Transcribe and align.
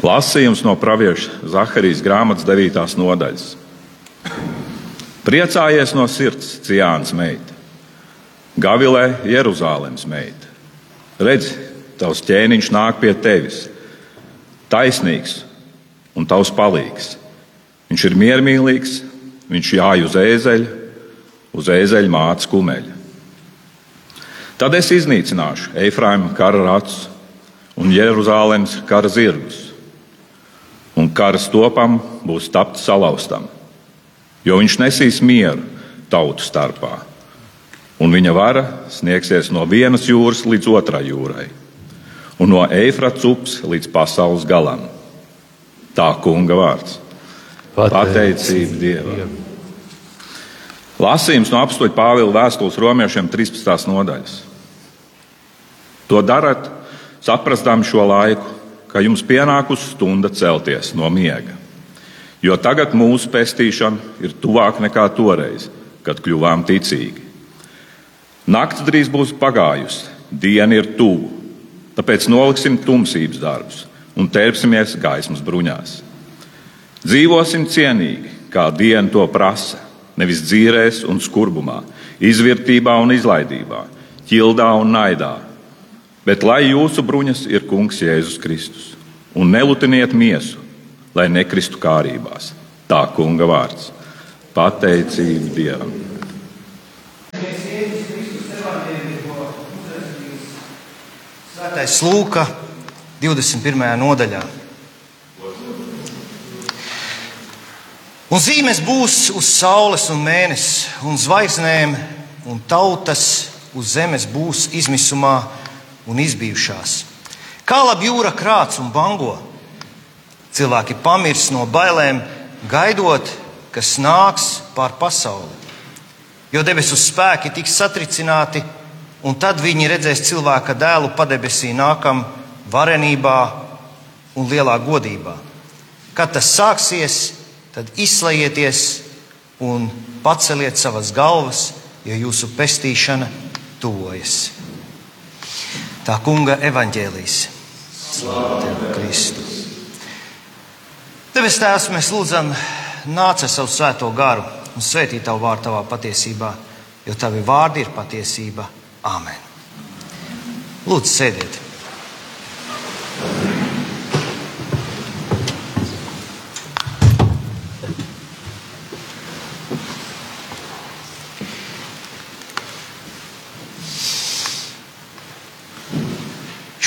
Lasījums 0.00 0.62
no 0.64 0.72
pravieša 0.80 1.42
Zaharijas 1.52 2.00
grāmatas 2.00 2.46
9. 2.48 2.78
nodaļas. 2.96 3.50
Priecājies 5.26 5.92
no 5.92 6.06
sirds, 6.08 6.54
Ciānas 6.64 7.12
meita, 7.12 7.52
Gavilē, 8.56 9.20
Jeruzalemes 9.28 10.06
meita. 10.08 10.48
Redzi, 11.20 11.52
tavs 12.00 12.24
ķēniņš 12.24 12.70
nāk 12.72 13.02
pie 13.02 13.12
tevis, 13.12 13.66
taisnīgs 14.72 15.42
un 16.16 16.24
tavs 16.24 16.48
palīgs. 16.56 17.18
Viņš 17.92 18.08
ir 18.08 18.16
miermīlīgs, 18.16 18.98
viņš 19.52 19.72
jāj 19.76 20.06
uz 20.08 20.16
ēzeļa, 20.16 20.78
uz 21.52 21.68
ēzeļa 21.76 22.12
mātes 22.12 22.48
kumeļa. 22.48 22.96
Tad 24.56 24.76
es 24.80 24.88
iznīcināšu 24.96 25.74
Eifraima 25.84 26.32
kara 26.36 26.64
ratus 26.64 27.02
un 27.76 27.92
Jeruzalemes 27.92 28.80
kara 28.88 29.12
zirgus 29.12 29.69
kara 31.20 31.40
stopam 31.40 31.98
būs 32.24 32.48
tapt 32.52 32.80
salauztam, 32.80 33.44
jo 34.44 34.56
viņš 34.60 34.78
nesīs 34.80 35.20
mieru 35.20 35.60
tautu 36.10 36.44
starpā, 36.44 36.94
un 38.00 38.12
viņa 38.14 38.32
vara 38.32 38.64
sniegsies 38.92 39.52
no 39.52 39.66
vienas 39.68 40.08
jūras 40.08 40.46
līdz 40.48 40.70
otrai 40.72 41.04
jūrai, 41.10 41.50
un 42.40 42.54
no 42.54 42.64
Eifrats 42.64 43.26
upes 43.28 43.60
līdz 43.60 43.90
pasaules 43.92 44.48
galam. 44.48 44.86
Tā 45.94 46.08
kunga 46.24 46.56
vārds- 46.56 46.96
pateicība 47.76 48.78
Dievam. 48.80 49.36
Lasījums 51.00 51.50
no 51.52 51.60
apstoļa 51.60 51.94
Pāvila 51.96 52.32
vēstules 52.32 52.78
romiešiem 52.78 53.28
13. 53.28 53.88
nodaļas. 53.88 54.40
To 56.08 56.20
darat, 56.22 56.68
saprastām 57.24 57.84
šo 57.84 58.04
laiku, 58.04 58.59
ka 58.92 59.02
jums 59.04 59.22
pienākusi 59.26 59.92
stunda 59.94 60.30
celties 60.34 60.94
no 60.98 61.08
miega. 61.10 61.56
Jo 62.42 62.56
tagad 62.56 62.94
mūsu 62.96 63.28
pestīšana 63.30 64.24
ir 64.24 64.34
tuvāk 64.40 64.80
nekā 64.80 65.04
toreiz, 65.16 65.68
kad 66.02 66.22
kļuvām 66.24 66.64
ticīgi. 66.68 67.26
Nakts 68.50 68.80
drīz 68.86 69.10
būs 69.12 69.34
pagājusi, 69.36 70.08
diena 70.32 70.78
ir 70.80 70.94
tuvu, 70.96 71.28
tāpēc 71.98 72.26
noliksim 72.32 72.78
tumsības 72.80 73.42
darbus 73.42 73.84
un 74.16 74.28
tērpsimies 74.32 74.96
gaismas 75.00 75.42
bruņās. 75.44 76.00
Dzīvosim 77.04 77.68
cienīgi, 77.70 78.32
kā 78.52 78.66
diena 78.74 79.08
to 79.12 79.22
prasa, 79.32 79.78
nevis 80.18 80.42
dzīrēs 80.48 81.04
un 81.08 81.20
skurbumā, 81.22 81.82
izvērtībā 82.20 82.96
un 83.04 83.14
izlaidībā, 83.14 83.84
ķildā 84.28 84.72
un 84.80 84.92
naidā 84.96 85.34
Bet 86.30 86.44
lai 86.46 86.68
jūsu 86.68 87.02
bruņas 87.02 87.40
ir 87.50 87.64
Kungs 87.66 87.96
Jēzus 87.98 88.36
Kristus, 88.38 88.92
un 89.34 89.48
nelutiniet 89.50 90.12
miesu, 90.14 90.60
lai 91.10 91.24
nekristu 91.26 91.80
kārībās. 91.82 92.52
Tā 92.86 93.00
kunga 93.16 93.48
vārds- 93.50 93.88
pateicība 94.54 95.50
Dievam. 95.56 95.90
Svētais 101.50 101.98
Lūka 102.06 102.46
21. 103.20 103.96
nodaļā. 103.98 104.46
Un 108.30 108.38
zīmes 108.38 108.78
būs 108.78 109.34
uz 109.34 109.46
saules 109.58 110.06
un 110.10 110.22
mēnesis, 110.22 110.86
un 111.02 111.18
zvaigznēm, 111.18 111.96
un 112.46 112.62
tautas 112.68 113.48
uz 113.74 113.96
zemes 113.98 114.26
būs 114.30 114.68
izmisumā 114.70 115.59
un 116.10 116.18
izbijušās. 116.18 116.96
Kā 117.64 117.78
labi 117.86 118.08
jūra 118.10 118.32
krāts 118.34 118.80
un 118.82 118.90
bango. 118.90 119.36
Cilvēki 120.50 120.96
pamirs 121.04 121.50
no 121.54 121.62
bailēm, 121.70 122.18
gaidot, 122.70 123.30
kas 123.70 123.94
nāks 124.02 124.56
pār 124.74 124.96
pasauli. 124.98 125.54
Jo 126.50 126.64
debesu 126.66 126.98
spēki 126.98 127.52
tiks 127.54 127.76
satricināti, 127.78 128.62
un 129.22 129.36
tad 129.38 129.62
viņi 129.62 129.86
redzēs 129.92 130.24
cilvēka 130.26 130.74
dēlu 130.74 131.12
padebesī 131.14 131.70
nākam 131.76 132.24
varenībā 132.72 133.38
un 134.34 134.50
lielā 134.50 134.74
godībā. 134.82 135.36
Kad 136.18 136.34
tas 136.34 136.50
sāksies, 136.56 137.20
tad 137.70 137.86
izslēgieties 137.94 138.80
un 139.62 139.86
paceliet 140.24 140.80
savas 140.80 141.12
galvas, 141.14 141.68
jo 142.02 142.18
jūsu 142.26 142.50
pestīšana 142.56 143.30
tuvojas. 143.80 144.59
Tā 146.06 146.16
kunga 146.24 146.56
evaņģēlīs. 146.64 147.36
Slavu 148.00 148.92
Kristu. 148.94 149.44
Tevis 151.34 151.60
Tēvs, 151.62 151.90
mēs 151.94 152.08
lūdzam, 152.14 152.50
nāc 153.14 153.44
ar 153.46 153.52
savu 153.52 153.70
svēto 153.70 154.10
garu 154.16 154.42
un 154.74 154.84
svētī 154.84 155.20
tavu 155.24 155.44
vārdu 155.44 155.68
tavā 155.68 155.84
patiesībā, 155.92 156.50
jo 157.06 157.14
tavi 157.14 157.44
vārdi 157.46 157.84
ir 157.84 157.92
patiesība. 157.94 158.66
Āmen. 159.10 159.46
Lūdzu, 160.90 161.12
sēdiet! 161.14 161.60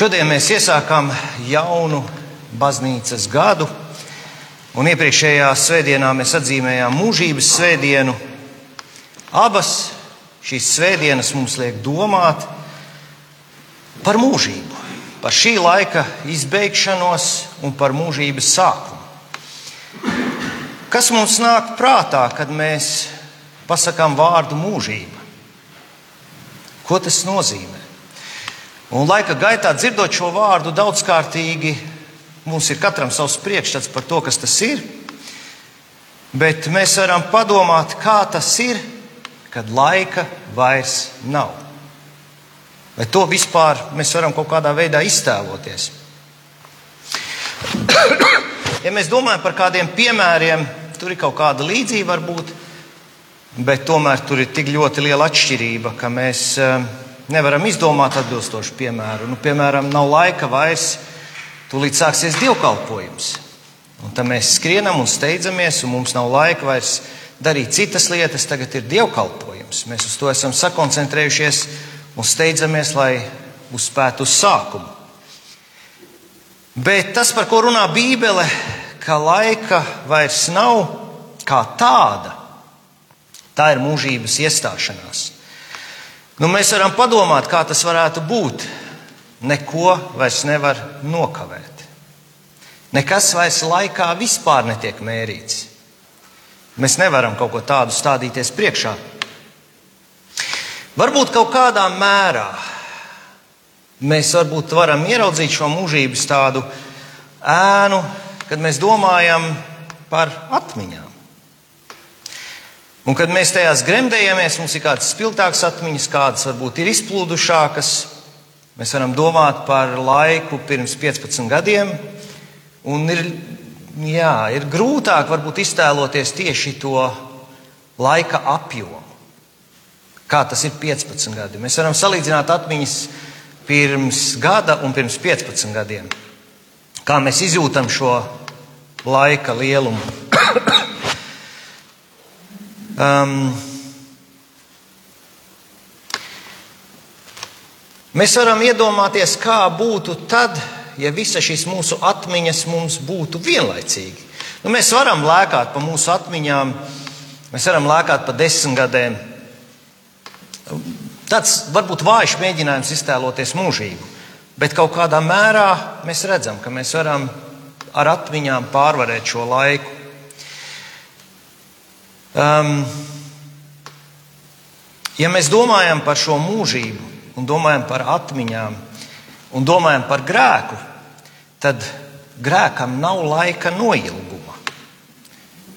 Šodien 0.04 0.28
mēs 0.28 0.50
iesākām 0.52 1.06
jaunu 1.48 2.02
baznīcas 2.60 3.24
gadu, 3.32 3.64
un 4.76 4.88
iepriekšējā 4.92 5.46
svētdienā 5.56 6.10
mēs 6.20 6.34
atzīmējām 6.42 6.98
mūžības 7.00 7.52
svētdienu. 7.54 8.12
Abas 9.32 9.70
šīs 10.44 10.68
svētdienas 10.74 11.30
mums 11.38 11.56
liek 11.62 11.78
domāt 11.86 12.44
par 14.04 14.20
mūžību, 14.20 14.82
par 15.24 15.32
šī 15.38 15.54
laika 15.64 16.04
izbeigšanos 16.36 17.28
un 17.64 17.72
par 17.72 17.96
mūžības 17.96 18.50
sākumu. 18.58 20.12
Kas 20.92 21.14
mums 21.16 21.38
nāk 21.40 21.78
prātā, 21.80 22.26
kad 22.36 22.52
mēs 22.52 23.08
pasakām 23.72 24.20
vārdu 24.20 24.60
mūžība? 24.60 25.24
Ko 26.92 27.00
tas 27.00 27.24
nozīmē? 27.24 27.83
Un 28.94 29.08
laika 29.10 29.34
gaitā 29.34 29.72
dzirdot 29.74 30.14
šo 30.14 30.28
vārdu 30.36 30.70
daudzkārtīgi, 30.78 31.72
mums 32.46 32.68
ir 32.70 32.78
katram 32.78 33.10
savs 33.10 33.40
priekšstats 33.42 33.90
par 33.90 34.06
to, 34.06 34.20
kas 34.22 34.38
tas 34.38 34.54
ir. 34.62 34.84
Bet 36.34 36.70
mēs 36.70 36.94
varam 37.02 37.26
padomāt, 37.32 37.96
kā 38.02 38.20
tas 38.30 38.52
ir, 38.62 38.78
kad 39.54 39.70
laika 39.74 40.28
vairs 40.54 41.08
nav. 41.26 41.50
Vai 42.94 43.10
to 43.10 43.26
vispār 43.30 43.82
mēs 43.98 44.14
varam 44.14 44.34
kaut 44.38 44.52
kādā 44.52 44.74
veidā 44.78 45.02
iztēloties? 45.02 45.90
ja 48.86 48.92
mēs 48.94 49.10
domājam 49.10 49.42
par 49.42 49.58
kādiem 49.58 49.90
piemēriem, 49.98 50.68
tur 51.02 51.16
ir 51.16 51.22
kaut 51.22 51.34
kāda 51.40 51.66
līdzība 51.66 52.14
varbūt, 52.14 52.54
bet 53.66 53.88
tomēr 53.90 54.22
tur 54.28 54.46
ir 54.46 54.54
tik 54.54 54.70
ļoti 54.74 55.06
liela 55.06 55.32
atšķirība, 55.32 55.98
ka 55.98 56.14
mēs 56.14 56.52
nevaram 57.32 57.66
izdomāt 57.68 58.18
atbilstošu 58.20 58.76
piemēru. 58.80 59.30
Nu, 59.32 59.38
piemēram, 59.40 59.92
nav 59.94 60.10
laika 60.12 60.50
vairs, 60.52 60.98
tūlīt 61.72 61.98
sāksies 61.98 62.40
dievkalpojums. 62.42 63.34
Un 64.04 64.12
tad 64.16 64.28
mēs 64.28 64.58
skrienam 64.58 65.00
un 65.00 65.08
steidzamies, 65.08 65.84
un 65.86 65.94
mums 65.96 66.16
nav 66.18 66.28
laika 66.32 66.68
vairs 66.68 66.98
darīt 67.44 67.72
citas 67.76 68.10
lietas. 68.12 68.48
Tagad 68.50 68.76
ir 68.76 68.88
dievkalpojums. 68.92 69.86
Mēs 69.92 70.08
uz 70.10 70.18
to 70.20 70.32
esam 70.32 70.56
sakoncentrējušies 70.56 71.64
un 72.20 72.28
steidzamies, 72.28 72.94
lai 73.00 73.14
uzspētu 73.74 74.28
uz 74.28 74.36
sākumu. 74.42 74.90
Bet 76.74 77.14
tas, 77.14 77.32
par 77.34 77.46
ko 77.46 77.62
runā 77.68 77.86
Bībele, 77.94 78.46
ka 79.04 79.20
laika 79.22 79.84
vairs 80.10 80.48
nav 80.54 80.88
kā 81.46 81.62
tāda, 81.78 82.34
tā 83.54 83.74
ir 83.76 83.82
mūžības 83.84 84.40
iestāšanās. 84.42 85.24
Nu, 86.42 86.50
mēs 86.50 86.72
varam 86.74 86.96
padomāt, 86.98 87.46
kā 87.50 87.62
tas 87.68 87.84
varētu 87.86 88.24
būt. 88.26 88.66
Neko 89.44 89.94
vairs 90.18 90.44
nevar 90.48 90.80
nokavēt. 91.04 91.84
Nekas 92.96 93.34
vairs 93.38 93.60
laikā 93.68 94.08
vispār 94.18 94.66
netiek 94.70 95.02
mērīts. 95.04 95.66
Mēs 96.82 96.98
nevaram 96.98 97.36
kaut 97.38 97.52
ko 97.54 97.62
tādu 97.66 97.94
stādīties 97.94 98.54
priekšā. 98.56 98.94
Varbūt 100.98 101.34
kaut 101.34 101.52
kādā 101.54 101.86
mērā 101.94 102.48
mēs 104.10 104.34
varbūt 104.38 104.74
varam 104.78 105.06
ieraudzīt 105.10 105.54
šo 105.54 105.70
mūžības 105.74 106.26
tādu 106.30 106.64
ēnu, 107.54 108.02
kad 108.50 108.62
mēs 108.62 108.82
domājam 108.82 109.48
par 110.10 110.34
atmiņām. 110.54 111.13
Un 113.04 113.18
kad 113.20 113.32
mēs 113.34 113.52
tajās 113.52 113.84
gremdējamies, 113.84 114.62
mums 114.62 114.78
ir 114.78 114.86
kādas 114.86 115.12
spilgtākas 115.12 115.66
atmiņas, 115.68 116.10
kādas 116.12 116.48
varbūt 116.48 116.80
ir 116.80 116.92
izplūdušākas. 116.94 117.94
Mēs 118.80 118.94
varam 118.96 119.12
domāt 119.14 119.66
par 119.68 119.98
laiku 120.00 120.62
pirms 120.68 120.96
15 120.98 121.52
gadiem, 121.52 121.92
Un 122.84 123.08
ir, 123.08 123.22
jā, 124.04 124.34
ir 124.52 124.68
grūtāk 124.68 125.30
varbūt 125.32 125.62
iztēloties 125.64 126.34
tieši 126.36 126.76
to 126.82 126.98
laika 128.04 128.42
apjomu. 128.58 129.00
Kā 130.28 130.42
tas 130.50 130.66
ir 130.68 130.76
15 130.82 131.38
gadi? 131.38 131.62
Mēs 131.64 131.78
varam 131.80 131.96
salīdzināt 131.96 132.52
atmiņas 132.52 132.96
pirms 133.68 134.24
gada 134.44 134.82
un 134.84 134.96
pirms 134.96 135.16
15 135.24 135.72
gadiem. 135.76 136.10
Kā 137.08 137.22
mēs 137.24 137.40
izjūtam 137.48 137.88
šo 137.92 138.18
laika 139.08 139.56
lielumu. 139.56 140.04
um, 142.98 143.54
mēs 148.14 148.36
varam 148.40 148.62
iedomāties, 148.66 149.38
kā 149.42 149.66
būtu 149.78 150.16
tad, 150.30 150.60
ja 150.98 151.12
visa 151.16 151.42
šīs 151.42 151.66
mūsu 151.70 151.98
atmiņas 152.02 152.66
mums 152.70 153.00
būtu 153.04 153.42
vienlaicīgi. 153.44 154.30
Nu, 154.64 154.72
mēs 154.72 154.94
varam 154.96 155.26
lēkāt 155.28 155.74
pa 155.74 155.82
mūsu 155.84 156.12
atmiņām, 156.14 156.74
mēs 157.52 157.70
varam 157.70 157.90
lēkāt 157.90 158.28
pa 158.28 158.36
desmit 158.38 158.78
gadiem. 158.80 159.18
Tāds 161.28 161.56
varbūt 161.74 162.06
vājš 162.06 162.38
mēģinājums 162.40 162.92
iztēloties 162.96 163.56
mūžību, 163.58 164.12
bet 164.62 164.76
kaut 164.78 164.94
kādā 164.96 165.20
mērā 165.24 165.68
mēs 166.08 166.24
redzam, 166.30 166.62
ka 166.64 166.72
mēs 166.72 166.94
varam 166.96 167.28
ar 167.94 168.10
atmiņām 168.14 168.70
pārvarēt 168.74 169.28
šo 169.34 169.46
laiku. 169.50 170.03
Um, 172.34 172.80
ja 175.22 175.30
mēs 175.30 175.52
domājam 175.54 176.00
par 176.02 176.18
šo 176.18 176.40
mūžību 176.42 177.12
un 177.38 177.46
domājam 177.46 177.84
par 177.86 178.06
atmiņām, 178.16 178.78
un 179.54 179.66
domājam 179.66 180.08
par 180.10 180.24
grēku, 180.26 180.78
tad 181.62 181.86
grēkam 182.42 182.98
nav 183.02 183.22
laika 183.26 183.74
noilguma. 183.78 184.58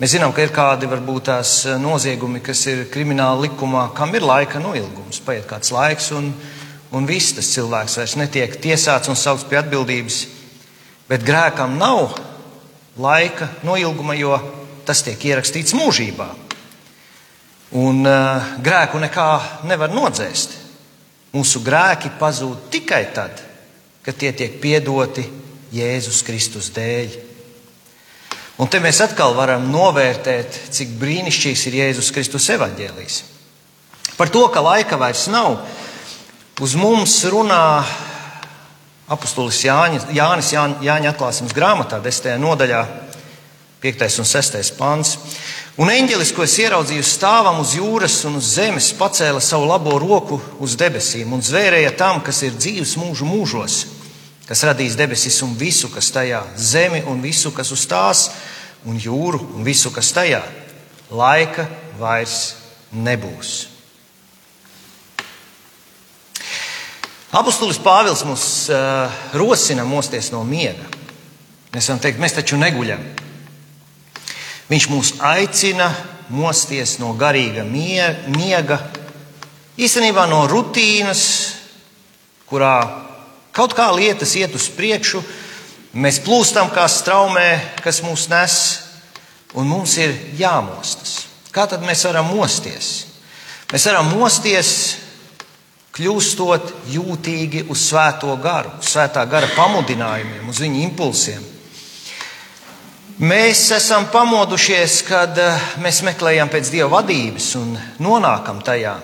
Mēs 0.01 0.13
zinām, 0.13 0.33
ka 0.37 0.45
ir 0.45 0.53
kādi 0.53 0.89
varbūt 0.89 1.29
tās 1.29 1.53
noziegumi, 1.81 2.43
kas 2.45 2.67
ir 2.69 2.87
krimināla 2.93 3.47
likumā, 3.47 3.87
kam 3.97 4.13
ir 4.17 4.25
laika 4.25 4.61
noilgums. 4.61 5.23
Paiet 5.25 5.45
kāds 5.49 5.73
laiks, 5.73 6.11
un, 6.17 6.33
un 6.93 7.09
viss 7.09 7.37
tas 7.37 7.53
cilvēks 7.53 7.97
vairs 8.01 8.17
netiek 8.21 8.59
tiesāts 8.61 9.13
un 9.13 9.17
saukts 9.17 9.49
pie 9.49 9.61
atbildības. 9.61 10.23
Bet 11.09 11.25
grēkam 11.25 11.79
nav 11.81 12.17
laika 13.01 13.49
noilguma, 13.65 14.17
jo 14.17 14.37
tas 14.85 15.01
tiek 15.05 15.21
ierakstīts 15.33 15.77
mūžībā. 15.77 16.46
Un 17.75 18.05
uh, 18.07 18.53
grēku 18.63 19.01
nekā 19.03 19.29
nevar 19.67 19.91
nodzēst. 19.91 20.55
Mūsu 21.35 21.61
grēki 21.67 22.13
pazūd 22.21 22.69
tikai 22.71 23.03
tad, 23.15 23.43
ka 24.07 24.15
tie 24.15 24.31
tiek 24.33 24.61
piedoti 24.63 25.25
Jēzus 25.75 26.23
Kristus 26.23 26.71
dēļ. 26.77 27.17
Un 28.63 28.71
te 28.73 28.79
mēs 28.81 29.03
atkal 29.05 29.35
varam 29.37 29.67
novērtēt, 29.69 30.61
cik 30.73 30.95
brīnišķīgs 31.01 31.67
ir 31.69 31.81
Jēzus 31.83 32.13
Kristus 32.15 32.47
evaņģēlijs. 32.55 33.19
Par 34.17 34.31
to, 34.33 34.47
ka 34.49 34.63
laika 34.65 34.97
vairs 34.97 35.27
nav, 35.29 35.59
uz 36.63 36.77
mums 36.79 37.19
runā 37.29 37.83
apustulis 39.13 39.59
Jānis, 39.67 40.07
Jānis 40.15 40.55
Jāņa 40.55 41.13
atklāsmes 41.13 41.53
grāmatā, 41.55 42.01
10. 42.03 42.39
nodaļā, 42.41 42.81
5. 43.87 44.21
un 44.23 44.31
6. 44.35 44.75
pants. 44.77 45.17
Un 45.81 45.93
eņģelis, 45.93 46.33
ko 46.35 46.45
es 46.45 46.59
ieraudzīju 46.59 47.05
stāvam 47.07 47.61
uz 47.63 47.77
jūras 47.79 48.23
un 48.29 48.41
uz 48.41 48.55
zemes, 48.57 48.93
pacēla 48.97 49.43
savu 49.45 49.69
labo 49.69 49.99
roku 50.03 50.41
uz 50.61 50.75
debesīm 50.81 51.35
un 51.37 51.45
zvērēja 51.45 51.95
tam, 52.01 52.23
kas 52.25 52.43
ir 52.47 52.57
dzīves 52.57 52.97
mūžu 53.01 53.29
mūžos 53.29 53.85
kas 54.47 54.63
radīs 54.67 54.97
debesis 54.99 55.41
un 55.43 55.57
visu, 55.59 55.91
kas 55.91 56.13
tajā, 56.15 56.45
zemi 56.57 57.03
un 57.11 57.21
visu, 57.23 57.51
kas 57.55 57.73
uz 57.75 57.83
tās, 57.91 58.29
un 58.87 58.99
jūru 58.99 59.43
un 59.57 59.67
visu, 59.67 59.91
kas 59.95 60.13
tajā. 60.15 60.43
Laika 61.11 61.67
vairs 61.99 62.55
nebūs. 62.95 63.55
Apostolis 67.37 67.79
Pāvils 67.83 68.23
mums 68.25 68.47
uh, 68.71 69.11
rosina 69.37 69.85
mosties 69.85 70.31
no 70.33 70.45
miega. 70.47 70.87
Mēs 71.75 71.91
varam 71.91 72.01
teikt, 72.01 72.23
mēs 72.23 72.39
taču 72.39 72.57
neguļam. 72.57 73.03
Viņš 74.67 74.89
mūs 74.91 75.15
aicina 75.23 75.93
mosties 76.29 76.97
no 76.99 77.13
garīga 77.19 77.63
miega, 77.65 78.81
īstenībā 79.79 80.27
no 80.31 80.45
rutīnas, 80.51 81.27
kurā 82.51 83.07
Kaut 83.57 83.73
kā 83.73 83.87
lietas 83.97 84.35
iet 84.37 84.53
uz 84.53 84.67
priekšu, 84.69 85.23
mēs 85.97 86.19
plūstam 86.21 86.69
kā 86.75 86.85
straumē, 86.93 87.79
kas 87.81 88.03
mūs 88.05 88.27
nes, 88.29 88.57
un 89.57 89.65
mums 89.71 89.95
ir 89.97 90.13
jāmostas. 90.37 91.23
Kā 91.57 91.65
tad 91.65 91.81
mēs 91.81 92.05
varam 92.05 92.29
mosties? 92.37 93.07
Mēs 93.73 93.87
varam 93.89 94.13
mosties, 94.13 94.71
kļūstot 95.97 96.75
jūtīgi 96.93 97.65
uz 97.73 97.87
svēto 97.89 98.37
garu, 98.45 98.75
uz 98.77 98.93
svētā 98.93 99.25
gara 99.25 99.49
pamudinājumiem, 99.57 100.45
uz 100.53 100.61
viņa 100.61 100.83
impulsiem. 100.85 101.47
Mēs 103.17 103.63
esam 103.73 104.11
pamodušies, 104.13 105.01
kad 105.09 105.39
eh, 105.41 105.69
mēs 105.81 106.03
meklējam 106.05 106.51
pēc 106.53 106.73
dieva 106.75 106.91
vadības 106.99 107.53
un 107.61 107.77
nonākam 108.05 108.59
tajā. 108.65 108.97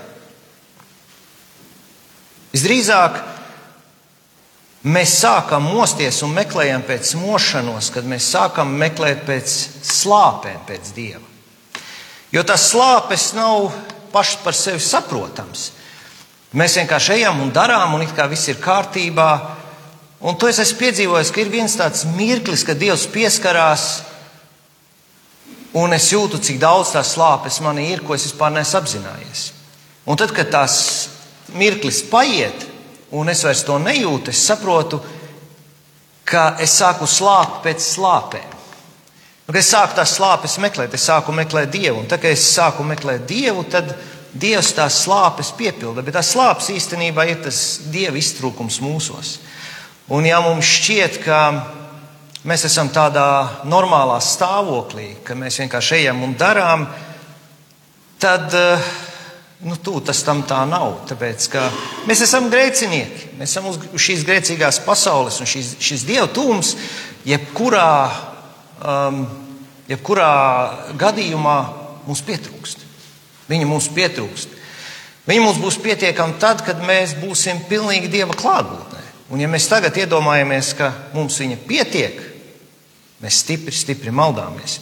Visdrīzāk 2.52 3.22
Mēs 4.82 5.12
sākam 5.20 5.62
mosties 5.70 6.16
un 6.26 6.32
meklējam 6.34 6.82
pēc 6.82 7.12
mošanos, 7.14 7.92
kad 7.94 8.06
mēs 8.08 8.26
sākam 8.32 8.72
meklēt 8.80 9.20
pēc 9.28 9.52
slāpēm, 9.86 10.64
pēc 10.66 10.88
dieva. 10.96 11.22
Jo 12.34 12.42
tas 12.42 12.64
slāpes 12.72 13.28
nav 13.36 13.68
pašs 14.10 14.40
par 14.42 14.56
sevi 14.58 14.82
saprotams. 14.82 15.68
Mēs 16.58 16.74
vienkārši 16.80 17.14
ejam 17.20 17.44
un 17.44 17.52
darām, 17.54 17.94
un 17.94 18.02
it 18.02 18.10
kā 18.16 18.26
viss 18.26 18.50
ir 18.50 18.58
kārtībā. 18.58 19.28
Un 20.22 20.36
to 20.38 20.46
es 20.46 20.60
esmu 20.62 20.78
piedzīvojis, 20.78 21.32
ka 21.34 21.42
ir 21.42 21.50
viens 21.50 21.74
tāds 21.74 22.04
mirklis, 22.14 22.62
kad 22.66 22.78
Dievs 22.78 23.08
pieskarās, 23.10 23.86
un 25.74 25.96
es 25.96 26.06
jūtu, 26.12 26.38
cik 26.38 26.60
daudz 26.62 26.92
tās 26.94 27.16
slāpes 27.16 27.58
manī 27.64 27.88
ir, 27.90 28.04
ko 28.06 28.14
es 28.14 28.28
vispār 28.28 28.52
neesmu 28.54 28.78
apzinājies. 28.78 29.42
Un 30.06 30.18
tad, 30.20 30.30
kad 30.36 30.50
tās 30.52 30.76
mirklis 31.58 32.04
paiet, 32.10 32.68
un 33.18 33.28
es 33.32 33.42
vairs 33.42 33.64
to 33.66 33.80
nejūtu, 33.82 34.30
es 34.30 34.46
saprotu, 34.46 35.00
ka 36.24 36.52
es 36.62 36.78
sāku 36.78 37.08
slāpt 37.10 37.62
pēc 37.66 37.82
slāpēm. 37.82 38.52
Un, 39.42 39.50
nu, 39.50 39.58
es 39.58 39.72
sāku 39.74 39.98
tās 39.98 40.14
slāpes 40.16 40.54
meklēt, 40.62 40.94
es 40.94 41.04
sāku 41.08 41.34
meklēt 41.34 41.72
Dievu, 41.74 41.98
un 41.98 42.06
tad, 42.06 42.22
kad 42.22 42.30
es 42.30 42.44
sāku 42.54 42.86
meklēt 42.86 43.26
Dievu, 43.28 43.66
tad 43.66 43.90
Dievs 44.32 44.70
tās 44.72 45.02
slāpes 45.02 45.50
piepilda. 45.58 46.00
Bet 46.06 46.14
tās 46.16 46.30
slāpes 46.32 46.70
īstenībā 46.72 47.26
ir 47.28 47.42
tas 47.44 47.58
Dieva 47.92 48.16
iztrūkums 48.16 48.78
mūsos. 48.80 49.34
Un 50.10 50.26
ja 50.26 50.40
mums 50.42 50.66
šķiet, 50.66 51.20
ka 51.22 51.38
mēs 52.48 52.66
esam 52.66 52.90
tādā 52.90 53.62
normālā 53.70 54.18
stāvoklī, 54.18 55.22
ka 55.22 55.38
mēs 55.38 55.60
vienkārši 55.62 56.00
ejam 56.00 56.24
un 56.26 56.34
darām, 56.38 56.88
tad 58.22 58.54
uh, 58.58 58.92
Nu, 59.62 59.76
tū, 59.78 60.00
tas 60.02 60.18
tam 60.26 60.40
tā 60.42 60.64
nav. 60.66 61.04
Tāpēc, 61.06 61.44
mēs 62.10 62.24
esam 62.24 62.48
grēcinieki. 62.50 63.36
Mēs 63.38 63.52
esam 63.52 63.68
uz 63.70 63.78
šīs 63.94 64.24
grēcīgās 64.26 64.80
pasaules, 64.82 65.38
un 65.38 65.46
šis, 65.46 65.76
šis 65.78 66.02
dievu 66.08 66.26
tūms, 66.34 66.72
jebkurā, 67.28 67.92
um, 68.82 69.20
jebkurā 69.86 70.32
gadījumā 70.98 71.56
mums 72.08 72.24
pietrūkst. 72.26 72.82
Viņa 73.52 73.68
mums 73.70 73.86
pietrūkst. 73.94 74.58
Viņa 75.30 75.44
mums 75.44 75.62
būs 75.62 75.78
pietiekama 75.84 76.40
tad, 76.42 76.64
kad 76.66 76.82
mēs 76.82 77.14
būsim 77.22 77.62
pilnīgi 77.70 78.10
dieva 78.10 78.34
klātbūtnē. 78.34 78.91
Un, 79.32 79.40
ja 79.40 79.48
mēs 79.48 79.64
tagad 79.64 79.96
iedomājamies, 79.96 80.74
ka 80.76 80.90
mums 81.14 81.38
viņa 81.40 81.56
pietiek, 81.64 82.18
mēs 83.22 83.38
stipri, 83.40 83.72
stipri 83.72 84.12
maldāmies. 84.12 84.74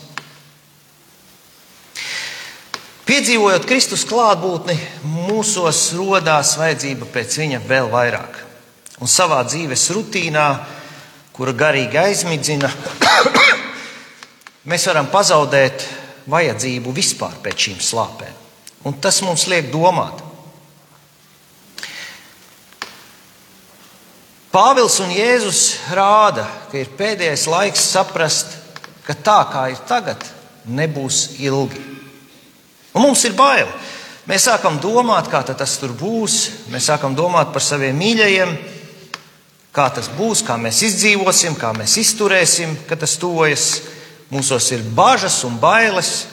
Piedzīvojot 3.07 3.67
Kristus 3.67 4.03
klātbūtni, 4.11 4.75
mūsos 5.07 5.85
radās 5.99 6.57
vajadzība 6.59 7.07
pēc 7.15 7.37
viņa 7.41 7.61
vēl 7.67 7.91
vairāk. 7.91 8.41
Un 9.03 9.11
savā 9.11 9.41
dzīves 9.47 9.87
rutīnā, 9.95 10.47
kura 11.35 11.55
garīgi 11.55 11.99
aizmidzina, 11.99 12.71
mēs 14.71 14.87
varam 14.91 15.11
pazaudēt 15.15 15.87
vajadzību 16.31 16.95
vispār 16.95 17.39
pēc 17.43 17.69
šīm 17.69 17.79
slāpēm. 17.87 18.35
Un 18.87 18.99
tas 19.03 19.23
mums 19.27 19.47
liek 19.51 19.71
domāt. 19.71 20.20
Pāvils 24.51 24.99
un 25.05 25.13
Jēzus 25.15 25.63
rāda, 25.95 26.47
ka 26.71 26.81
ir 26.81 26.91
pēdējais 26.99 27.47
laiks 27.51 27.87
saprast, 27.93 28.57
ka 29.07 29.15
tā 29.15 29.39
kā 29.53 29.69
ir 29.71 29.79
tagad, 29.87 30.25
nebūs 30.67 31.39
ilgi. 31.39 31.79
Un 32.95 33.07
mums 33.07 33.23
ir 33.29 33.37
bail. 33.39 33.71
Mēs 34.27 34.49
sākam 34.49 34.81
domāt, 34.83 35.31
kā 35.31 35.45
tas 35.47 35.79
tur 35.79 35.95
būs. 35.97 36.67
Mēs 36.71 36.91
sākam 36.91 37.15
domāt 37.19 37.55
par 37.55 37.63
saviem 37.63 37.97
mīļajiem, 37.99 38.59
Kā 39.71 39.87
tas 39.95 40.09
būs, 40.11 40.43
kā 40.43 40.57
mēs 40.59 40.81
izdzīvosim, 40.83 41.55
kā 41.55 41.71
mēs 41.77 41.95
izturēsim, 42.03 42.75
kad 42.89 42.99
tas 43.05 43.15
tuvojas. 43.23 43.67
Mūsos 44.31 44.69
ir 44.75 44.83
bažas 44.95 45.41
un 45.47 45.57
bailes, 45.63 46.25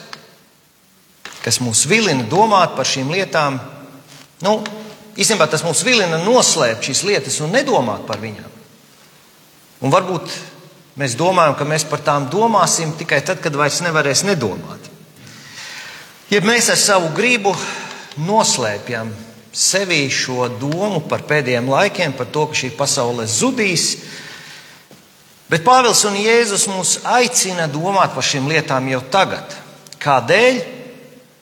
kas 1.42 1.58
mūs 1.62 1.84
vilina 1.90 2.26
domāt 2.30 2.76
par 2.78 2.86
šīm 2.86 3.10
lietām. 3.14 3.58
Nu, 4.42 4.58
īstenībā 5.18 5.48
tas 5.50 5.64
mūs 5.66 5.82
vilina 5.86 6.20
noslēpt 6.22 6.88
šīs 6.88 7.02
lietas 7.08 7.40
un 7.44 7.52
nedomāt 7.54 8.06
par 8.06 8.22
viņām. 8.22 8.54
Un 9.82 9.94
varbūt 9.94 10.30
mēs 10.98 11.14
domājam, 11.18 11.56
ka 11.58 11.66
mēs 11.68 11.86
par 11.86 12.02
tām 12.06 12.26
domāsim 12.30 12.94
tikai 12.98 13.20
tad, 13.26 13.42
kad 13.42 13.54
vairs 13.54 13.80
nevarēs 13.84 14.24
nedomāt. 14.26 14.88
Ja 16.30 16.42
mēs 16.44 16.68
ar 16.72 16.78
savu 16.78 17.12
gribu 17.16 17.54
noslēpjam 18.20 19.12
sevī 19.54 20.04
šo 20.12 20.48
domu 20.60 21.00
par 21.08 21.22
pēdējiem 21.28 21.70
laikiem, 21.70 22.14
par 22.18 22.28
to, 22.32 22.46
ka 22.50 22.58
šī 22.58 22.72
pasaule 22.76 23.26
zudīs, 23.30 23.94
bet 25.48 25.64
Pāvils 25.64 26.04
un 26.08 26.18
Jēzus 26.20 26.66
mūs 26.68 26.98
aicina 27.08 27.68
domāt 27.70 28.12
par 28.14 28.26
šīm 28.26 28.50
lietām 28.50 28.90
jau 28.92 29.00
tagad. 29.10 29.54
Kādēļ? 30.02 30.60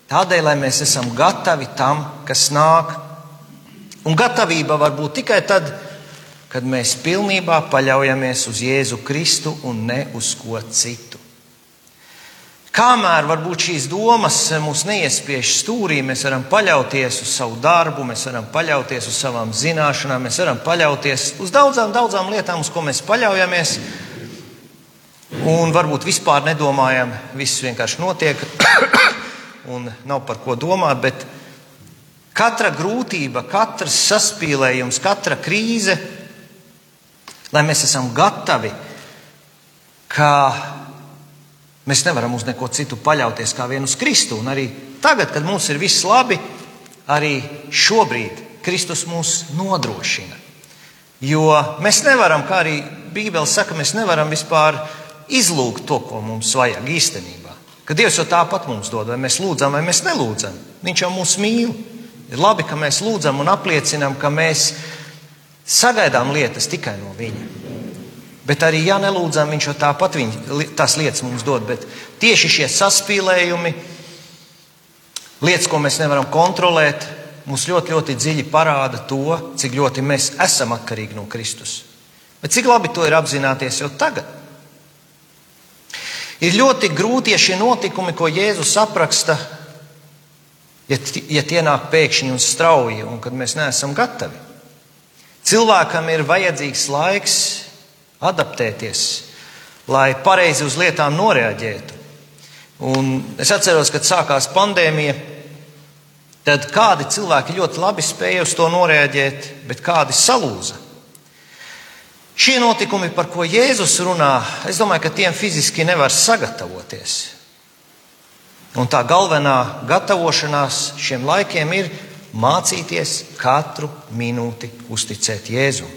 Tādēļ, 0.07 0.45
lai 0.47 0.55
mēs 0.61 0.85
esam 0.85 1.11
gatavi 1.19 1.67
tam, 1.77 2.05
kas 2.29 2.47
nāk. 2.55 2.95
Un 4.07 4.15
gatavība 4.15 4.79
var 4.79 4.95
būt 4.95 5.21
tikai 5.21 5.41
tad, 5.47 5.69
kad 6.53 6.67
mēs 6.67 6.95
pilnībā 7.03 7.65
paļaujamies 7.73 8.47
uz 8.53 8.63
Jēzu 8.63 9.01
Kristu 9.05 9.57
un 9.67 9.83
ne 9.89 10.05
uz 10.15 10.35
ko 10.39 10.61
citu. 10.71 11.19
Kamēr 12.77 13.25
varbūt 13.25 13.71
šīs 13.71 13.87
domas 13.89 14.37
mūs 14.61 14.83
neiespiež 14.85 15.55
stūrī, 15.63 16.03
mēs 16.05 16.27
varam 16.27 16.43
paļauties 16.51 17.23
uz 17.25 17.31
savu 17.39 17.57
darbu, 17.65 18.05
mēs 18.05 18.27
varam 18.29 18.51
paļauties 18.53 19.09
uz 19.09 19.17
savām 19.17 19.55
zināšanām, 19.57 20.27
mēs 20.29 20.39
varam 20.43 20.61
paļauties 20.61 21.25
uz 21.41 21.55
daudzām, 21.55 21.95
daudzām 21.97 22.29
lietām, 22.35 22.61
uz 22.61 22.69
ko 22.71 22.85
mēs 22.85 23.01
paļaujamies. 23.09 23.79
Un 25.49 25.73
varbūt 25.73 26.05
vispār 26.07 26.45
nedomājam, 26.47 27.15
viss 27.35 27.65
vienkārši 27.65 28.03
notiek 28.05 28.45
un 29.73 29.89
nav 30.05 30.27
par 30.29 30.45
ko 30.45 30.55
domāt. 30.61 31.01
Bet 31.01 31.25
katra 32.37 32.71
grūtība, 32.77 33.47
katrs 33.49 33.97
saspīlējums, 34.11 35.01
katra 35.03 35.39
krīze 35.41 35.97
lai 37.57 37.63
mēs 37.67 37.85
esam 37.87 38.11
gatavi, 38.15 38.71
ka 40.11 40.31
mēs 41.87 42.05
nevaram 42.07 42.35
uz 42.37 42.47
neko 42.47 42.69
citu 42.73 42.99
paļauties 43.03 43.55
kā 43.57 43.69
vien 43.71 43.87
uz 43.87 43.97
Kristu. 43.99 44.41
Un 44.41 44.51
arī 44.53 44.67
tagad, 45.03 45.33
kad 45.35 45.47
mums 45.47 45.69
ir 45.71 45.81
viss 45.83 46.05
labi, 46.07 46.39
arī 47.13 47.39
šobrīd 47.71 48.45
Kristus 48.67 49.07
mūs 49.07 49.53
nodrošina. 49.57 50.43
Jo 51.23 51.49
mēs 51.81 52.03
nevaram, 52.05 52.45
kā 52.49 52.61
arī 52.65 52.81
Bībele 53.15 53.47
saka, 53.49 53.77
mēs 53.79 53.95
nevaram 53.97 54.29
vispār 54.29 54.77
izlūgt 55.33 55.87
to, 55.89 56.01
ko 56.05 56.21
mums 56.21 56.53
vajag 56.59 56.85
īstenībā. 56.93 57.55
Ka 57.87 57.95
Dievs 57.95 58.19
jau 58.19 58.27
tāpat 58.29 58.67
mums 58.69 58.91
dod, 58.91 59.09
vai 59.09 59.17
mēs 59.21 59.39
lūdzam, 59.41 59.73
vai 59.73 59.85
mēs 59.87 60.03
nelūdzam. 60.05 60.59
Viņš 60.85 61.05
jau 61.05 61.13
mūs 61.15 61.37
mīl. 61.41 61.71
Ir 62.33 62.43
labi, 62.43 62.67
ka 62.67 62.79
mēs 62.79 63.03
lūdzam 63.07 63.39
un 63.43 63.51
apliecinām, 63.53 64.17
ka 64.19 64.31
mēs 64.35 64.73
sagaidām 65.67 66.33
lietas 66.35 66.67
tikai 66.71 66.97
no 66.99 67.13
viņa. 67.19 67.45
Bet 68.47 68.63
arī, 68.63 68.85
ja 68.87 69.01
nelūdzam, 69.03 69.51
viņš 69.51 69.69
jau 69.69 69.75
tāpat 69.79 70.19
viņa, 70.21 70.57
tās 70.79 70.95
lietas 70.99 71.25
mums 71.27 71.43
dod. 71.47 71.65
Bet 71.67 71.83
tieši 72.23 72.51
šie 72.59 72.69
saspīlējumi, 72.71 73.73
lietas, 75.47 75.67
ko 75.71 75.81
mēs 75.83 75.99
nevaram 76.03 76.29
kontrolēt, 76.31 77.07
mums 77.51 77.67
ļoti, 77.71 77.95
ļoti 77.95 78.17
dziļi 78.19 78.47
parāda 78.51 79.03
to, 79.11 79.39
cik 79.59 79.75
ļoti 79.75 80.03
mēs 80.07 80.33
esam 80.43 80.75
atkarīgi 80.79 81.19
no 81.19 81.27
Kristus. 81.31 81.81
Bet 82.43 82.55
cik 82.55 82.69
labi 82.71 82.93
to 82.95 83.07
ir 83.07 83.17
apzināties 83.19 83.81
jau 83.83 83.91
tagad? 83.99 84.27
Ir 86.45 86.55
ļoti 86.59 86.91
grūti, 86.93 87.33
ja 87.33 87.41
šie 87.41 87.57
notikumi, 87.57 88.13
ko 88.15 88.29
Jēzus 88.29 88.75
apraksta, 88.79 89.39
ja, 90.89 90.99
ja 91.29 91.43
tie 91.47 91.63
nāk 91.65 91.91
pēkšņi 91.93 92.33
un 92.35 92.43
strauji, 92.43 93.05
un 93.07 93.21
kad 93.23 93.37
mēs 93.37 93.57
neesam 93.59 93.95
gatavi. 93.97 94.39
Cilvēkam 95.47 96.09
ir 96.11 96.27
vajadzīgs 96.27 96.89
laiks 96.91 97.37
adaptēties, 98.27 99.03
lai 99.93 100.11
pareizi 100.25 100.65
uz 100.67 100.75
lietām 100.81 101.15
noreaģētu. 101.15 102.03
Un 102.87 103.13
es 103.41 103.53
atceros, 103.55 103.93
kad 103.95 104.05
sākās 104.05 104.51
pandēmija, 104.53 105.15
tad 106.47 106.67
kādi 106.75 107.07
cilvēki 107.15 107.57
ļoti 107.57 107.81
labi 107.83 108.05
spēja 108.05 108.43
uz 108.45 108.57
to 108.59 108.67
noreaģēt, 108.73 109.53
bet 109.71 109.85
kādi 109.87 110.17
salūza. 110.17 110.83
Šie 112.37 112.59
notikumi, 112.61 113.09
par 113.17 113.31
ko 113.33 113.47
Jēzus 113.49 113.95
runā, 114.05 114.35
es 114.69 114.77
domāju, 114.77 115.07
ka 115.07 115.15
tiem 115.15 115.33
fiziski 115.33 115.87
nevar 115.89 116.13
sagatavoties. 116.13 117.36
Un 118.77 118.85
tā 118.93 119.01
galvenā 119.09 119.87
gatavošanās 119.89 120.99
šiem 121.01 121.23
laikiem 121.25 121.71
ir 121.73 121.87
mācīties 122.37 123.39
katru 123.41 123.89
minūti 124.13 124.69
uzticēt 124.93 125.49
Jēzum. 125.49 125.89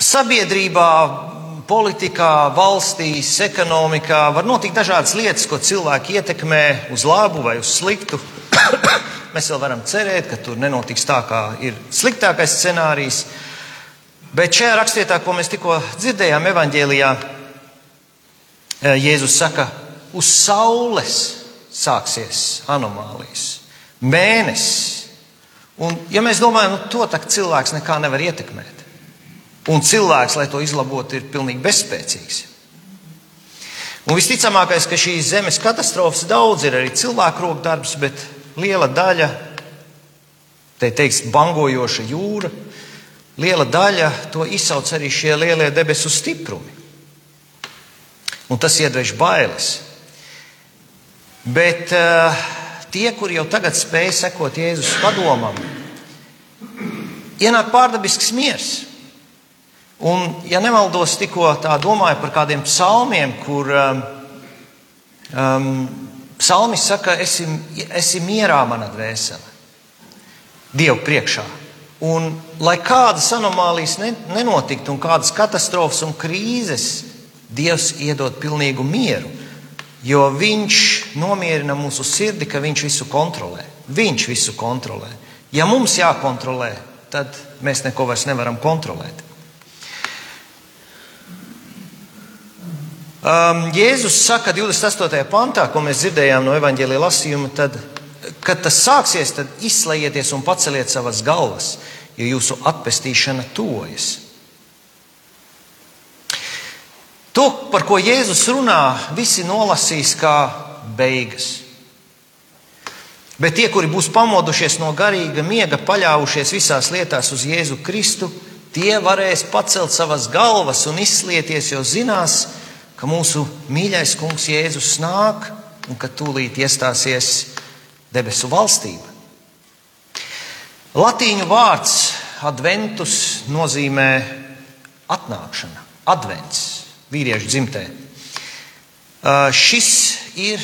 Sabiedrībā, 0.00 0.88
politikā, 1.68 2.48
valstīs, 2.56 3.34
ekonomikā 3.50 4.22
var 4.32 4.48
notikt 4.48 4.80
dažādas 4.80 5.12
lietas, 5.18 5.44
ko 5.50 5.60
cilvēki 5.60 6.16
ietekmē 6.16 6.64
uz 6.96 7.04
labu 7.04 7.44
vai 7.44 7.58
uz 7.60 7.76
sliktu. 7.76 8.16
Mēs 9.36 9.52
vēl 9.52 9.60
varam 9.60 9.84
cerēt, 9.84 10.30
ka 10.30 10.40
tur 10.40 10.56
nenotiks 10.56 11.04
tā, 11.04 11.20
kā 11.28 11.46
ir 11.60 11.76
sliktākais 11.92 12.56
scenārijs. 12.56 13.26
Bet 14.36 14.56
šajā 14.56 14.76
rakstvietā, 14.80 15.20
ko 15.20 15.36
mēs 15.36 15.52
tikko 15.52 15.76
dzirdējām, 16.00 16.48
evanģēlijā, 16.50 17.10
eh, 18.80 18.96
Jēzus 18.96 19.36
saka, 19.36 19.68
uz 20.16 20.32
saules 20.32 21.16
sāksies 21.76 22.42
anomālijas 22.72 23.46
mēnesis. 24.00 25.06
Un, 25.76 25.96
ja 26.12 26.22
mēs 26.24 26.40
domājam, 26.40 26.76
nu, 26.76 26.84
to 26.92 27.04
cilvēks 27.04 27.74
nekā 27.76 27.98
nevar 28.00 28.22
ietekmēt, 28.24 28.84
un 29.72 29.82
cilvēks, 29.84 30.38
lai 30.40 30.46
to 30.48 30.62
izlabotu, 30.64 31.18
ir 31.18 31.26
pilnīgi 31.32 31.60
bezspēcīgs. 31.64 32.44
Un 34.06 34.14
visticamākais, 34.16 34.86
ka 34.86 34.96
šīs 34.96 35.32
zemes 35.34 35.58
katastrofas 35.60 36.24
daudz 36.30 36.64
ir 36.64 36.76
arī 36.78 36.92
cilvēku 36.94 37.42
rokas 37.42 37.64
darbs, 37.64 37.96
bet 37.98 38.22
liela 38.56 38.86
daļa, 38.88 39.28
te 40.80 40.92
teiks, 40.94 41.24
bangojoša 41.34 42.06
jūra, 42.06 42.52
liela 43.42 43.66
daļa 43.66 44.12
to 44.32 44.46
izsauc 44.46 44.92
arī 44.96 45.10
šie 45.12 45.34
lielie 45.36 45.72
debesu 45.74 46.12
stiprumi. 46.12 46.72
Un 48.46 48.62
tas 48.62 48.78
iedvež 48.78 49.16
bailes. 49.18 49.72
Bet 51.46 51.92
uh, 51.94 52.34
tie, 52.90 53.12
kuri 53.14 53.36
jau 53.38 53.44
tagad 53.46 53.76
spēj 53.78 54.08
sekot 54.18 54.56
Jēzus 54.58 54.96
padomam, 54.98 55.54
ienāk 57.38 57.70
pārdabisks 57.70 58.32
miers. 58.34 58.70
Un, 60.02 60.26
ja 60.50 60.58
nemaldos, 60.60 61.14
tikko 61.20 61.52
tā 61.62 61.76
domāju 61.80 62.18
par 62.24 62.34
kādiem 62.34 62.64
psalmiem, 62.66 63.36
kur 63.46 63.70
um, 63.70 64.02
um, 65.38 65.70
psalmis 66.36 66.88
saka, 66.90 67.14
esi, 67.22 67.46
esi 67.94 68.20
mierā, 68.26 68.58
mana 68.68 68.90
dvēsele, 68.92 69.54
Dievu 70.76 70.98
priekšā. 71.06 71.46
Un, 72.04 72.26
lai 72.60 72.76
kādas 72.84 73.30
anomālijas 73.32 73.96
ne, 74.02 74.10
nenotiktu, 74.34 74.92
un 74.92 75.00
kādas 75.00 75.30
katastrofas 75.32 76.02
un 76.04 76.12
krīzes, 76.18 76.90
Dievs 77.56 77.94
iedod 78.02 78.34
pilnīgu 78.42 78.82
mieru. 78.84 79.30
Jo 80.06 80.28
viņš 80.30 80.80
nomierina 81.18 81.74
mūsu 81.74 82.04
sirdi, 82.06 82.46
ka 82.46 82.60
viņš 82.62 82.82
visu 82.86 83.06
kontrolē. 83.10 83.64
Viņš 83.90 84.26
visu 84.30 84.54
kontrolē. 84.58 85.08
Ja 85.54 85.66
mums 85.66 85.96
jākontrolē, 85.98 86.72
tad 87.10 87.34
mēs 87.64 87.82
neko 87.86 88.06
vairs 88.06 88.26
nevaram 88.28 88.58
kontrolēt. 88.62 89.24
Um, 93.26 93.64
Jēzus 93.74 94.20
saka 94.22 94.52
28. 94.54 95.24
pantā, 95.26 95.64
ko 95.72 95.80
mēs 95.82 96.04
dzirdējām 96.04 96.44
no 96.46 96.52
evaņģēlīja 96.54 97.02
lasījuma, 97.02 97.48
tad, 97.58 97.74
kad 98.46 98.60
tas 98.62 98.76
sāksies, 98.84 99.32
tad 99.34 99.64
izslēdzieties 99.66 100.30
un 100.36 100.44
paceliet 100.46 100.92
savas 100.92 101.24
galvas, 101.26 101.72
jo 102.14 102.28
jūsu 102.36 102.60
atpestīšana 102.70 103.48
tuvojas. 103.56 104.25
To, 107.36 107.50
par 107.68 107.84
ko 107.84 107.98
Jēzus 108.00 108.46
runā, 108.48 108.96
visi 109.12 109.44
nolasīs 109.44 110.14
kā 110.16 110.48
beigas. 110.96 111.66
Bet 113.36 113.58
tie, 113.58 113.66
kuri 113.68 113.90
būs 113.92 114.08
pamodušies 114.14 114.78
no 114.80 114.94
garīga 114.96 115.44
miega, 115.44 115.76
paļāvušies 115.76 116.54
visās 116.56 116.88
lietās 116.94 117.28
uz 117.36 117.44
Jēzu 117.44 117.82
Kristu, 117.84 118.30
tie 118.72 118.96
varēs 119.04 119.44
pacelt 119.52 119.92
savas 119.92 120.30
galvas 120.32 120.86
un 120.88 120.96
izslieties, 121.02 121.74
jo 121.74 121.82
zinās, 121.84 122.38
ka 122.96 123.04
mūsu 123.04 123.44
mīļais 123.68 124.16
kungs 124.16 124.48
Jēzus 124.48 124.94
nāk 125.04 125.50
un 125.92 126.00
ka 126.00 126.08
tūlīt 126.08 126.56
iestāsies 126.56 127.28
debesu 128.16 128.48
valstība. 128.48 129.12
Latīņu 130.96 131.44
vārds 131.52 131.98
adventus 132.48 133.44
nozīmē 133.52 134.08
atnākšana, 135.12 135.84
advents 136.08 136.85
vīriešu 137.12 137.50
dzimtē. 137.50 137.84
Šis 139.54 139.90
ir 140.38 140.62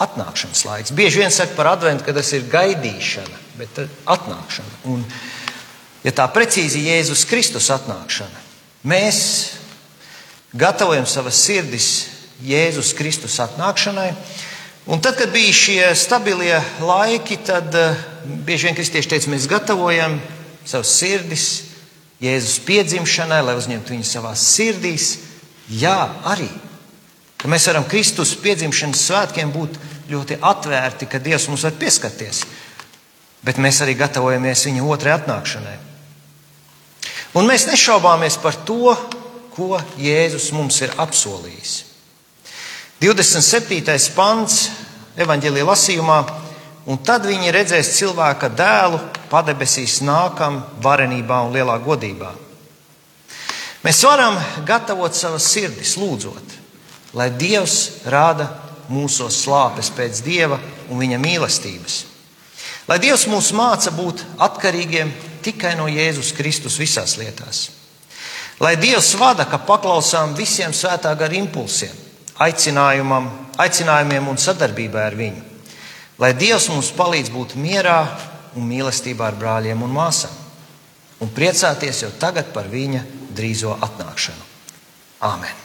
atnākšanas 0.00 0.64
laiks. 0.66 0.94
Bieži 0.94 1.22
vien 1.22 1.30
saka 1.30 1.54
par 1.54 1.70
adventu, 1.74 2.06
ka 2.06 2.14
tas 2.16 2.32
ir 2.34 2.48
gaidīšana, 2.50 3.42
bet 3.60 3.84
atnākšana. 4.10 4.80
Un, 4.90 5.04
ja 6.02 6.14
tā 6.14 6.26
precīzi 6.34 6.82
Jēzus 6.88 7.26
Kristus 7.30 7.70
atnākšana, 7.74 8.42
mēs 8.90 9.20
gatavojam 10.54 11.06
savas 11.06 11.38
sirdis 11.46 11.90
Jēzus 12.44 12.94
Kristus 12.98 13.38
atnākšanai. 13.42 14.10
Un 14.90 15.00
tad, 15.00 15.16
kad 15.16 15.30
bija 15.32 15.52
šie 15.56 15.84
stabilie 15.96 16.58
laiki, 16.82 17.38
tad 17.46 17.70
bieži 18.44 18.68
vien 18.68 18.76
kristieši 18.76 19.14
teica, 19.14 19.30
mēs 19.32 19.46
gatavojam 19.48 20.18
savas 20.66 20.90
sirdis 20.98 21.46
Jēzus 22.24 22.58
piedzimšanai, 22.66 23.40
lai 23.46 23.54
uzņemtu 23.58 23.94
viņu 23.94 24.06
savā 24.08 24.34
sirdīs. 24.38 25.14
Jā, 25.72 25.98
arī. 26.28 26.48
Ka 27.40 27.48
mēs 27.48 27.66
varam 27.68 27.86
Kristus 27.88 28.34
piedzimšanas 28.40 29.06
svētkiem 29.08 29.52
būt 29.52 29.78
ļoti 30.10 30.38
atvērti, 30.40 31.08
ka 31.08 31.20
Dievs 31.22 31.48
mums 31.48 31.64
var 31.64 31.74
pieskarties. 31.80 32.44
Bet 33.44 33.60
mēs 33.60 33.80
arī 33.84 33.96
gatavojamies 33.96 34.64
viņa 34.68 34.84
otrai 34.88 35.16
atnākšanai. 35.18 35.76
Un 37.34 37.48
mēs 37.48 37.66
nešaubāmies 37.68 38.38
par 38.40 38.56
to, 38.66 38.94
ko 39.54 39.76
Jēzus 40.00 40.52
mums 40.54 40.80
ir 40.84 40.94
apsolījis. 41.02 41.74
27. 43.02 44.14
pants 44.14 44.68
evanģēlīja 45.20 45.66
lasījumā, 45.68 46.18
un 46.88 47.00
tad 47.04 47.26
viņi 47.28 47.52
redzēs 47.54 47.92
cilvēka 47.98 48.48
dēlu 48.54 49.00
padebesīs 49.32 50.00
nākam 50.06 50.62
varenībā 50.82 51.42
un 51.44 51.52
lielā 51.54 51.76
godībā. 51.84 52.32
Mēs 53.84 54.00
varam 54.06 54.38
gatavot 54.64 55.12
savas 55.12 55.44
sirdis, 55.52 55.98
lūdzot, 56.00 56.54
lai 57.12 57.28
Dievs 57.36 58.06
rāda 58.08 58.48
mūsos 58.88 59.42
slāpes 59.44 59.90
pēc 59.92 60.22
Dieva 60.24 60.58
un 60.88 61.00
Viņa 61.02 61.18
mīlestības. 61.20 61.98
Lai 62.88 62.98
Dievs 63.00 63.26
mūs 63.28 63.50
māca 63.56 63.92
būt 63.92 64.22
atkarīgiem 64.44 65.12
tikai 65.44 65.74
no 65.76 65.84
Jēzus 65.88 66.32
Kristus 66.36 66.78
visās 66.80 67.16
lietās. 67.20 67.70
Lai 68.60 68.76
Dievs 68.80 69.14
vada, 69.20 69.44
ka 69.44 69.58
paklausām 69.60 70.32
visiem 70.36 70.72
svētā 70.72 71.12
gara 71.18 71.36
impulsiem, 71.36 71.92
aicinājumiem 72.40 74.28
un 74.30 74.40
sadarbībai 74.40 75.04
ar 75.10 75.18
viņu. 75.18 75.42
Lai 76.22 76.32
Dievs 76.38 76.70
mums 76.72 76.92
palīdz 76.96 77.32
būt 77.34 77.56
mierā 77.60 77.98
un 78.54 78.64
mīlestībā 78.70 79.28
ar 79.28 79.36
brāļiem 79.36 79.82
un 79.84 79.92
māsām 79.92 80.40
un 81.24 81.30
priecāties 81.32 82.02
jau 82.04 82.10
tagad 82.20 82.50
par 82.54 82.68
viņa 82.70 83.02
drīzo 83.34 83.76
atnākšanu. 83.82 84.50
Āmen! 85.24 85.63